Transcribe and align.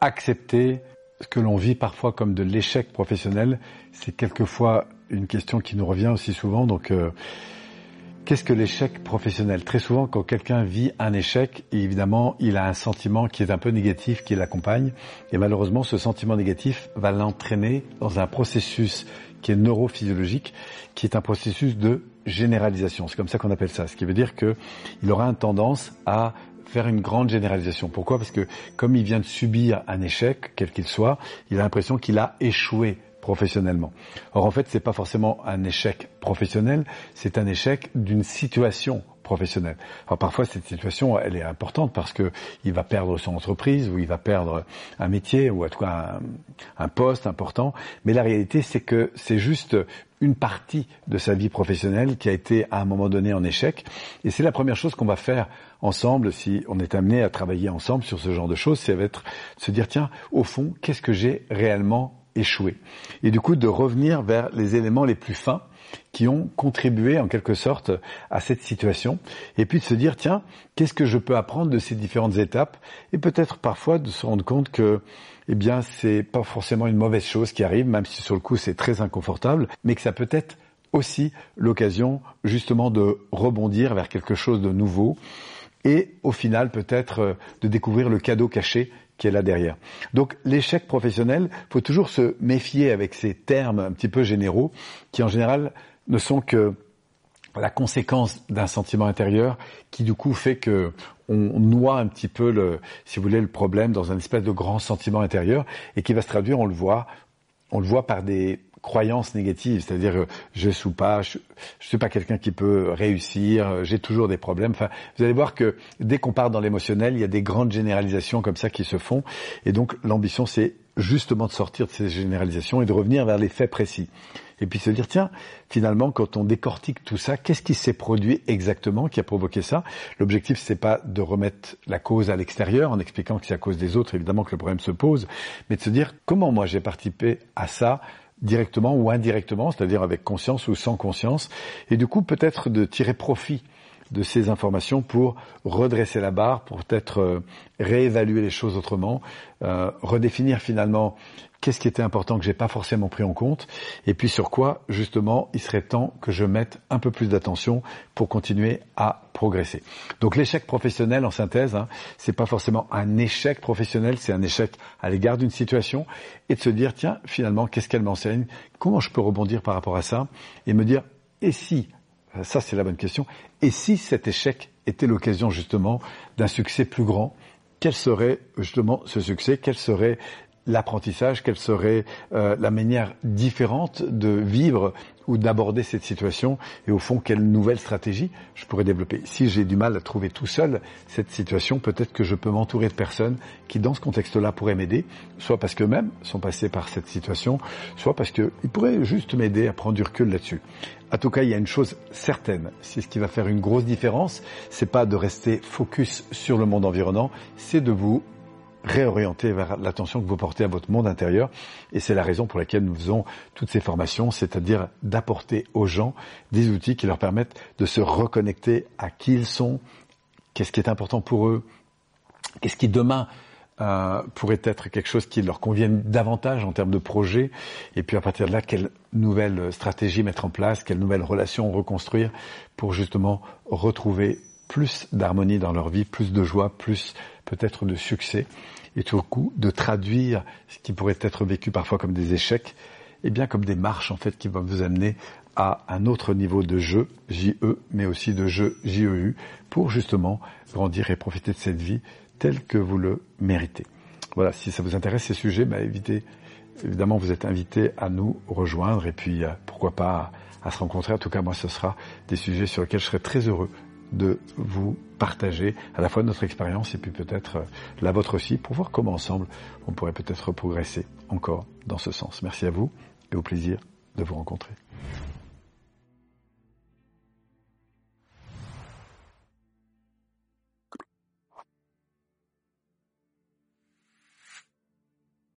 accepter 0.00 0.80
ce 1.20 1.26
que 1.26 1.40
l'on 1.40 1.56
vit 1.56 1.74
parfois 1.74 2.12
comme 2.12 2.34
de 2.34 2.42
l'échec 2.42 2.92
professionnel, 2.92 3.58
c'est 3.92 4.12
quelquefois 4.12 4.86
une 5.10 5.26
question 5.26 5.60
qui 5.60 5.76
nous 5.76 5.86
revient 5.86 6.08
aussi 6.08 6.32
souvent. 6.32 6.66
Donc, 6.66 6.90
euh, 6.90 7.10
qu'est-ce 8.24 8.44
que 8.44 8.52
l'échec 8.52 9.02
professionnel? 9.02 9.64
Très 9.64 9.78
souvent, 9.78 10.06
quand 10.06 10.22
quelqu'un 10.22 10.62
vit 10.62 10.92
un 10.98 11.12
échec, 11.12 11.64
évidemment, 11.72 12.36
il 12.38 12.56
a 12.56 12.68
un 12.68 12.74
sentiment 12.74 13.26
qui 13.26 13.42
est 13.42 13.50
un 13.50 13.58
peu 13.58 13.70
négatif 13.70 14.22
qui 14.22 14.34
l'accompagne. 14.34 14.92
Et 15.32 15.38
malheureusement, 15.38 15.82
ce 15.82 15.98
sentiment 15.98 16.36
négatif 16.36 16.88
va 16.94 17.10
l'entraîner 17.10 17.84
dans 18.00 18.20
un 18.20 18.26
processus 18.26 19.06
qui 19.42 19.52
est 19.52 19.56
neurophysiologique, 19.56 20.52
qui 20.94 21.06
est 21.06 21.16
un 21.16 21.20
processus 21.20 21.76
de 21.76 22.02
généralisation. 22.26 23.08
C'est 23.08 23.16
comme 23.16 23.28
ça 23.28 23.38
qu'on 23.38 23.50
appelle 23.50 23.70
ça. 23.70 23.86
Ce 23.86 23.96
qui 23.96 24.04
veut 24.04 24.14
dire 24.14 24.34
qu'il 24.34 25.10
aura 25.10 25.24
une 25.24 25.36
tendance 25.36 25.92
à 26.06 26.34
faire 26.68 26.86
une 26.86 27.00
grande 27.00 27.30
généralisation. 27.30 27.88
Pourquoi? 27.88 28.18
Parce 28.18 28.30
que 28.30 28.46
comme 28.76 28.94
il 28.94 29.02
vient 29.02 29.18
de 29.18 29.24
subir 29.24 29.82
un 29.88 30.00
échec, 30.02 30.52
quel 30.54 30.70
qu'il 30.70 30.86
soit, 30.86 31.18
il 31.50 31.58
a 31.58 31.62
l'impression 31.62 31.98
qu'il 31.98 32.18
a 32.18 32.36
échoué 32.40 32.98
professionnellement. 33.20 33.92
Or 34.34 34.44
en 34.46 34.50
fait, 34.50 34.66
c'est 34.68 34.80
pas 34.80 34.92
forcément 34.92 35.38
un 35.44 35.64
échec 35.64 36.08
professionnel, 36.20 36.84
c'est 37.14 37.38
un 37.38 37.46
échec 37.46 37.90
d'une 37.94 38.22
situation 38.22 39.02
Alors 40.06 40.18
parfois 40.18 40.44
cette 40.44 40.66
situation, 40.66 41.18
elle 41.18 41.36
est 41.36 41.42
importante 41.42 41.92
parce 41.92 42.12
que 42.12 42.30
il 42.64 42.72
va 42.72 42.84
perdre 42.84 43.18
son 43.18 43.34
entreprise 43.34 43.88
ou 43.88 43.98
il 43.98 44.06
va 44.06 44.18
perdre 44.18 44.64
un 44.98 45.08
métier 45.08 45.50
ou 45.50 45.64
en 45.64 45.68
tout 45.68 45.80
cas 45.80 46.20
un, 46.78 46.84
un 46.84 46.88
poste 46.88 47.26
important. 47.26 47.74
Mais 48.04 48.12
la 48.12 48.22
réalité, 48.22 48.62
c'est 48.62 48.80
que 48.80 49.10
c'est 49.14 49.38
juste 49.38 49.76
une 50.20 50.34
partie 50.34 50.86
de 51.06 51.18
sa 51.18 51.34
vie 51.34 51.48
professionnelle 51.48 52.16
qui 52.16 52.28
a 52.28 52.32
été 52.32 52.66
à 52.70 52.80
un 52.80 52.84
moment 52.84 53.08
donné 53.08 53.32
en 53.32 53.44
échec. 53.44 53.84
Et 54.24 54.30
c'est 54.30 54.42
la 54.42 54.52
première 54.52 54.76
chose 54.76 54.94
qu'on 54.94 55.04
va 55.04 55.16
faire 55.16 55.48
ensemble 55.80 56.32
si 56.32 56.64
on 56.68 56.80
est 56.80 56.94
amené 56.94 57.22
à 57.22 57.30
travailler 57.30 57.68
ensemble 57.68 58.04
sur 58.04 58.18
ce 58.18 58.32
genre 58.32 58.48
de 58.48 58.54
choses, 58.54 58.80
c'est 58.80 58.98
être 58.98 59.22
se 59.56 59.70
dire 59.70 59.86
tiens, 59.86 60.10
au 60.32 60.42
fond, 60.42 60.74
qu'est-ce 60.82 61.02
que 61.02 61.12
j'ai 61.12 61.46
réellement 61.50 62.17
échoué. 62.38 62.76
Et 63.22 63.30
du 63.30 63.40
coup, 63.40 63.56
de 63.56 63.66
revenir 63.66 64.22
vers 64.22 64.50
les 64.52 64.76
éléments 64.76 65.04
les 65.04 65.14
plus 65.14 65.34
fins 65.34 65.62
qui 66.12 66.28
ont 66.28 66.50
contribué 66.56 67.18
en 67.18 67.28
quelque 67.28 67.54
sorte 67.54 67.90
à 68.30 68.40
cette 68.40 68.62
situation, 68.62 69.18
et 69.56 69.64
puis 69.64 69.78
de 69.78 69.84
se 69.84 69.94
dire 69.94 70.16
tiens, 70.16 70.42
qu'est-ce 70.74 70.94
que 70.94 71.06
je 71.06 71.18
peux 71.18 71.36
apprendre 71.36 71.70
de 71.70 71.78
ces 71.78 71.94
différentes 71.94 72.36
étapes, 72.36 72.76
et 73.12 73.18
peut-être 73.18 73.58
parfois 73.58 73.98
de 73.98 74.08
se 74.08 74.26
rendre 74.26 74.44
compte 74.44 74.70
que 74.70 75.00
eh 75.48 75.54
bien 75.54 75.80
c'est 75.80 76.22
pas 76.22 76.42
forcément 76.42 76.86
une 76.86 76.96
mauvaise 76.96 77.24
chose 77.24 77.52
qui 77.52 77.64
arrive, 77.64 77.86
même 77.86 78.04
si 78.04 78.20
sur 78.22 78.34
le 78.34 78.40
coup 78.40 78.56
c'est 78.56 78.74
très 78.74 79.00
inconfortable, 79.00 79.68
mais 79.84 79.94
que 79.94 80.02
ça 80.02 80.12
peut 80.12 80.28
être 80.30 80.58
aussi 80.92 81.32
l'occasion 81.56 82.20
justement 82.44 82.90
de 82.90 83.18
rebondir 83.32 83.94
vers 83.94 84.08
quelque 84.08 84.34
chose 84.34 84.60
de 84.60 84.70
nouveau 84.70 85.16
et 85.88 86.14
au 86.22 86.32
final 86.32 86.70
peut-être 86.70 87.20
euh, 87.20 87.34
de 87.62 87.68
découvrir 87.68 88.08
le 88.10 88.18
cadeau 88.18 88.46
caché 88.46 88.92
qui 89.16 89.26
est 89.26 89.30
là 89.30 89.42
derrière. 89.42 89.76
Donc 90.14 90.36
l'échec 90.44 90.86
professionnel, 90.86 91.48
faut 91.70 91.80
toujours 91.80 92.10
se 92.10 92.36
méfier 92.40 92.92
avec 92.92 93.14
ces 93.14 93.34
termes 93.34 93.80
un 93.80 93.90
petit 93.90 94.08
peu 94.08 94.22
généraux 94.22 94.70
qui 95.10 95.22
en 95.22 95.28
général 95.28 95.72
ne 96.06 96.18
sont 96.18 96.40
que 96.40 96.74
la 97.56 97.70
conséquence 97.70 98.44
d'un 98.48 98.68
sentiment 98.68 99.06
intérieur 99.06 99.58
qui 99.90 100.04
du 100.04 100.14
coup 100.14 100.34
fait 100.34 100.56
que 100.56 100.92
on 101.30 101.60
noie 101.60 101.98
un 101.98 102.06
petit 102.06 102.28
peu 102.28 102.50
le, 102.50 102.80
si 103.04 103.18
vous 103.18 103.24
voulez, 103.24 103.40
le 103.40 103.48
problème 103.48 103.92
dans 103.92 104.12
un 104.12 104.16
espèce 104.16 104.42
de 104.42 104.50
grand 104.50 104.78
sentiment 104.78 105.20
intérieur 105.20 105.66
et 105.94 106.02
qui 106.02 106.14
va 106.14 106.22
se 106.22 106.28
traduire, 106.28 106.58
on 106.58 106.64
le 106.64 106.72
voit, 106.72 107.06
on 107.70 107.80
le 107.80 107.86
voit 107.86 108.06
par 108.06 108.22
des 108.22 108.60
croyances 108.82 109.34
négatives, 109.34 109.82
c'est-à-dire 109.82 110.16
euh, 110.16 110.26
je 110.54 110.70
suis 110.70 110.90
pas, 110.90 111.22
je, 111.22 111.38
je 111.80 111.86
suis 111.86 111.98
pas 111.98 112.08
quelqu'un 112.08 112.38
qui 112.38 112.52
peut 112.52 112.90
réussir, 112.92 113.68
euh, 113.68 113.84
j'ai 113.84 113.98
toujours 113.98 114.28
des 114.28 114.36
problèmes. 114.36 114.72
Enfin, 114.72 114.88
vous 115.16 115.24
allez 115.24 115.32
voir 115.32 115.54
que 115.54 115.76
dès 116.00 116.18
qu'on 116.18 116.32
part 116.32 116.50
dans 116.50 116.60
l'émotionnel, 116.60 117.14
il 117.14 117.20
y 117.20 117.24
a 117.24 117.28
des 117.28 117.42
grandes 117.42 117.72
généralisations 117.72 118.42
comme 118.42 118.56
ça 118.56 118.70
qui 118.70 118.84
se 118.84 118.98
font, 118.98 119.22
et 119.64 119.72
donc 119.72 119.96
l'ambition 120.04 120.46
c'est 120.46 120.74
justement 120.96 121.46
de 121.46 121.52
sortir 121.52 121.86
de 121.86 121.92
ces 121.92 122.08
généralisations 122.08 122.82
et 122.82 122.86
de 122.86 122.92
revenir 122.92 123.24
vers 123.24 123.38
les 123.38 123.48
faits 123.48 123.70
précis. 123.70 124.08
Et 124.60 124.66
puis 124.66 124.78
se 124.78 124.90
dire, 124.90 125.06
tiens, 125.06 125.30
finalement, 125.68 126.10
quand 126.10 126.36
on 126.36 126.44
décortique 126.44 127.04
tout 127.04 127.16
ça, 127.16 127.36
qu'est-ce 127.36 127.62
qui 127.62 127.74
s'est 127.74 127.92
produit 127.92 128.42
exactement, 128.48 129.08
qui 129.08 129.20
a 129.20 129.22
provoqué 129.22 129.62
ça? 129.62 129.84
L'objectif, 130.18 130.58
c'est 130.58 130.80
pas 130.80 131.00
de 131.04 131.22
remettre 131.22 131.76
la 131.86 131.98
cause 131.98 132.30
à 132.30 132.36
l'extérieur 132.36 132.90
en 132.90 132.98
expliquant 132.98 133.38
que 133.38 133.46
c'est 133.46 133.54
à 133.54 133.58
cause 133.58 133.78
des 133.78 133.96
autres, 133.96 134.16
évidemment, 134.16 134.42
que 134.42 134.50
le 134.50 134.58
problème 134.58 134.80
se 134.80 134.90
pose, 134.90 135.28
mais 135.70 135.76
de 135.76 135.80
se 135.80 135.90
dire, 135.90 136.14
comment 136.26 136.50
moi 136.50 136.66
j'ai 136.66 136.80
participé 136.80 137.38
à 137.54 137.68
ça 137.68 138.00
directement 138.42 138.94
ou 138.94 139.10
indirectement, 139.10 139.70
c'est-à-dire 139.70 140.02
avec 140.02 140.24
conscience 140.24 140.68
ou 140.68 140.74
sans 140.74 140.96
conscience, 140.96 141.48
et 141.90 141.96
du 141.96 142.06
coup 142.06 142.22
peut-être 142.22 142.70
de 142.70 142.84
tirer 142.84 143.14
profit 143.14 143.62
de 144.10 144.22
ces 144.22 144.48
informations 144.48 145.02
pour 145.02 145.36
redresser 145.64 146.20
la 146.20 146.30
barre, 146.30 146.62
pour 146.62 146.84
peut-être 146.84 147.20
euh, 147.20 147.40
réévaluer 147.80 148.40
les 148.40 148.50
choses 148.50 148.76
autrement, 148.76 149.20
euh, 149.62 149.90
redéfinir 150.02 150.60
finalement 150.60 151.16
qu'est-ce 151.60 151.80
qui 151.80 151.88
était 151.88 152.02
important 152.02 152.38
que 152.38 152.44
j'ai 152.44 152.54
pas 152.54 152.68
forcément 152.68 153.08
pris 153.08 153.24
en 153.24 153.32
compte, 153.32 153.66
et 154.06 154.14
puis 154.14 154.28
sur 154.28 154.50
quoi 154.50 154.82
justement 154.88 155.48
il 155.54 155.60
serait 155.60 155.82
temps 155.82 156.14
que 156.20 156.30
je 156.30 156.44
mette 156.44 156.78
un 156.90 156.98
peu 156.98 157.10
plus 157.10 157.28
d'attention 157.28 157.82
pour 158.14 158.28
continuer 158.28 158.80
à 158.96 159.22
progresser. 159.32 159.82
Donc 160.20 160.36
l'échec 160.36 160.66
professionnel, 160.66 161.24
en 161.24 161.30
synthèse, 161.30 161.74
hein, 161.74 161.88
c'est 162.16 162.32
pas 162.32 162.46
forcément 162.46 162.86
un 162.92 163.18
échec 163.18 163.60
professionnel, 163.60 164.18
c'est 164.18 164.32
un 164.32 164.42
échec 164.42 164.72
à 165.00 165.10
l'égard 165.10 165.36
d'une 165.36 165.50
situation, 165.50 166.06
et 166.48 166.54
de 166.54 166.60
se 166.60 166.70
dire 166.70 166.94
tiens 166.94 167.18
finalement 167.24 167.66
qu'est-ce 167.66 167.88
qu'elle 167.88 168.02
m'enseigne, 168.02 168.46
comment 168.78 169.00
je 169.00 169.10
peux 169.10 169.20
rebondir 169.20 169.62
par 169.62 169.74
rapport 169.74 169.96
à 169.96 170.02
ça, 170.02 170.28
et 170.66 170.74
me 170.74 170.84
dire 170.84 171.02
et 171.40 171.52
si 171.52 171.88
ça 172.44 172.60
c'est 172.60 172.76
la 172.76 172.84
bonne 172.84 172.96
question, 172.96 173.26
et 173.62 173.70
si 173.70 173.96
cet 173.96 174.28
échec 174.28 174.70
était 174.86 175.06
l'occasion 175.06 175.50
justement 175.50 176.00
d'un 176.36 176.46
succès 176.46 176.84
plus 176.84 177.04
grand, 177.04 177.34
quel 177.80 177.92
serait 177.92 178.40
justement 178.56 179.02
ce 179.06 179.20
succès, 179.20 179.58
quel 179.58 179.76
serait 179.76 180.18
l'apprentissage, 180.68 181.42
quelle 181.42 181.56
serait 181.56 182.04
euh, 182.32 182.54
la 182.60 182.70
manière 182.70 183.14
différente 183.24 184.02
de 184.02 184.28
vivre 184.28 184.92
ou 185.26 185.36
d'aborder 185.36 185.82
cette 185.82 186.02
situation 186.02 186.58
et 186.86 186.90
au 186.90 186.98
fond 186.98 187.18
quelle 187.20 187.42
nouvelle 187.42 187.78
stratégie 187.78 188.30
je 188.54 188.64
pourrais 188.64 188.84
développer. 188.84 189.20
Si 189.24 189.48
j'ai 189.48 189.64
du 189.64 189.76
mal 189.76 189.96
à 189.96 190.00
trouver 190.00 190.30
tout 190.30 190.46
seul 190.46 190.80
cette 191.06 191.30
situation, 191.30 191.78
peut-être 191.78 192.12
que 192.12 192.24
je 192.24 192.34
peux 192.34 192.50
m'entourer 192.50 192.88
de 192.88 192.94
personnes 192.94 193.36
qui 193.68 193.78
dans 193.78 193.94
ce 193.94 194.00
contexte-là 194.00 194.52
pourraient 194.52 194.74
m'aider, 194.74 195.04
soit 195.38 195.58
parce 195.58 195.74
qu'eux-mêmes 195.74 196.10
sont 196.22 196.38
passés 196.38 196.68
par 196.68 196.88
cette 196.88 197.06
situation, 197.06 197.58
soit 197.96 198.14
parce 198.14 198.30
qu'ils 198.30 198.50
pourraient 198.72 199.04
juste 199.04 199.34
m'aider 199.34 199.68
à 199.68 199.72
prendre 199.72 199.94
du 199.94 200.02
recul 200.02 200.30
là-dessus. 200.30 200.60
En 201.12 201.18
tout 201.18 201.30
cas, 201.30 201.42
il 201.42 201.48
y 201.48 201.54
a 201.54 201.58
une 201.58 201.66
chose 201.66 201.96
certaine, 202.10 202.70
c'est 202.82 203.00
ce 203.00 203.08
qui 203.08 203.18
va 203.18 203.28
faire 203.28 203.48
une 203.48 203.60
grosse 203.60 203.84
différence, 203.84 204.42
c'est 204.70 204.90
pas 204.90 205.06
de 205.06 205.16
rester 205.16 205.58
focus 205.62 206.24
sur 206.32 206.58
le 206.58 206.66
monde 206.66 206.84
environnant, 206.84 207.30
c'est 207.56 207.80
de 207.80 207.92
vous 207.92 208.22
réorienter 208.88 209.52
vers 209.52 209.76
l'attention 209.76 210.20
que 210.20 210.26
vous 210.26 210.36
portez 210.36 210.64
à 210.64 210.68
votre 210.68 210.90
monde 210.90 211.06
intérieur. 211.06 211.50
Et 211.92 212.00
c'est 212.00 212.14
la 212.14 212.22
raison 212.22 212.46
pour 212.46 212.58
laquelle 212.58 212.84
nous 212.84 212.94
faisons 212.94 213.24
toutes 213.54 213.70
ces 213.70 213.80
formations, 213.80 214.30
c'est-à-dire 214.30 214.88
d'apporter 215.02 215.64
aux 215.74 215.86
gens 215.86 216.14
des 216.52 216.70
outils 216.70 216.96
qui 216.96 217.06
leur 217.06 217.18
permettent 217.18 217.60
de 217.78 217.86
se 217.86 218.00
reconnecter 218.00 218.86
à 218.98 219.10
qui 219.10 219.34
ils 219.34 219.46
sont, 219.46 219.80
qu'est-ce 220.54 220.72
qui 220.72 220.80
est 220.80 220.88
important 220.88 221.20
pour 221.20 221.48
eux, 221.48 221.64
qu'est-ce 222.60 222.76
qui 222.76 222.88
demain 222.88 223.28
euh, 223.80 224.22
pourrait 224.34 224.60
être 224.64 224.88
quelque 224.88 225.08
chose 225.08 225.26
qui 225.26 225.40
leur 225.40 225.60
convienne 225.60 226.02
davantage 226.02 226.64
en 226.64 226.72
termes 226.72 226.90
de 226.90 226.98
projet, 226.98 227.52
et 227.94 228.02
puis 228.02 228.16
à 228.16 228.20
partir 228.20 228.48
de 228.48 228.52
là, 228.52 228.60
quelle 228.60 228.90
nouvelle 229.12 229.72
stratégie 229.72 230.24
mettre 230.24 230.44
en 230.44 230.50
place, 230.50 230.82
quelle 230.82 230.98
nouvelle 230.98 231.22
relation 231.22 231.70
reconstruire 231.70 232.32
pour 232.76 232.92
justement 232.92 233.40
retrouver 233.70 234.40
plus 234.68 235.08
d'harmonie 235.12 235.58
dans 235.58 235.72
leur 235.72 235.88
vie, 235.88 236.04
plus 236.04 236.32
de 236.32 236.44
joie, 236.44 236.76
plus 236.76 237.14
peut-être 237.44 237.86
de 237.86 237.94
succès, 237.94 238.46
et 238.96 239.02
tout 239.02 239.20
coup 239.22 239.52
de 239.56 239.70
traduire 239.70 240.44
ce 240.68 240.78
qui 240.78 240.92
pourrait 240.92 241.18
être 241.20 241.44
vécu 241.44 241.70
parfois 241.70 241.98
comme 241.98 242.12
des 242.12 242.34
échecs, 242.34 242.76
et 243.24 243.30
bien 243.30 243.46
comme 243.46 243.64
des 243.64 243.74
marches 243.74 244.12
en 244.12 244.16
fait 244.16 244.36
qui 244.36 244.48
vont 244.48 244.62
vous 244.62 244.82
amener 244.82 245.16
à 245.56 245.84
un 245.88 246.06
autre 246.06 246.34
niveau 246.34 246.62
de 246.62 246.78
jeu, 246.78 247.08
JE, 247.28 247.54
mais 247.90 248.06
aussi 248.06 248.32
de 248.32 248.46
jeu 248.46 248.76
JEU, 248.84 249.34
pour 249.70 249.90
justement 249.90 250.40
grandir 250.72 251.10
et 251.10 251.16
profiter 251.16 251.52
de 251.52 251.56
cette 251.56 251.80
vie 251.80 252.00
telle 252.38 252.64
que 252.64 252.78
vous 252.78 252.98
le 252.98 253.22
méritez. 253.40 253.84
Voilà, 254.36 254.52
si 254.52 254.70
ça 254.70 254.84
vous 254.84 254.94
intéresse 254.94 255.24
ces 255.24 255.34
sujets, 255.34 255.64
bah, 255.64 255.80
évitez, 255.80 256.22
évidemment 256.84 257.16
vous 257.16 257.32
êtes 257.32 257.44
invité 257.44 257.90
à 257.96 258.08
nous 258.08 258.40
rejoindre 258.46 259.06
et 259.06 259.12
puis 259.12 259.42
euh, 259.42 259.48
pourquoi 259.66 259.90
pas 259.90 260.30
à 260.62 260.70
se 260.70 260.78
rencontrer. 260.78 261.12
En 261.12 261.18
tout 261.18 261.30
cas, 261.30 261.42
moi, 261.42 261.54
ce 261.54 261.66
sera 261.68 261.96
des 262.28 262.36
sujets 262.36 262.66
sur 262.66 262.82
lesquels 262.82 263.00
je 263.00 263.06
serai 263.06 263.20
très 263.20 263.40
heureux 263.40 263.70
de 264.12 264.38
vous 264.56 264.96
partager 265.18 265.74
à 265.94 266.00
la 266.00 266.08
fois 266.08 266.22
notre 266.22 266.44
expérience 266.44 266.94
et 266.94 266.98
puis 266.98 267.10
peut-être 267.10 267.56
euh, 267.56 267.62
la 268.00 268.12
vôtre 268.12 268.34
aussi 268.34 268.56
pour 268.56 268.74
voir 268.74 268.90
comment 268.90 269.12
ensemble 269.12 269.46
on 269.86 269.92
pourrait 269.92 270.12
peut-être 270.12 270.52
progresser 270.52 271.06
encore 271.28 271.66
dans 271.86 271.98
ce 271.98 272.12
sens. 272.12 272.42
Merci 272.42 272.66
à 272.66 272.70
vous 272.70 272.90
et 273.32 273.36
au 273.36 273.42
plaisir 273.42 273.78
de 274.16 274.24
vous 274.24 274.34
rencontrer. 274.34 274.72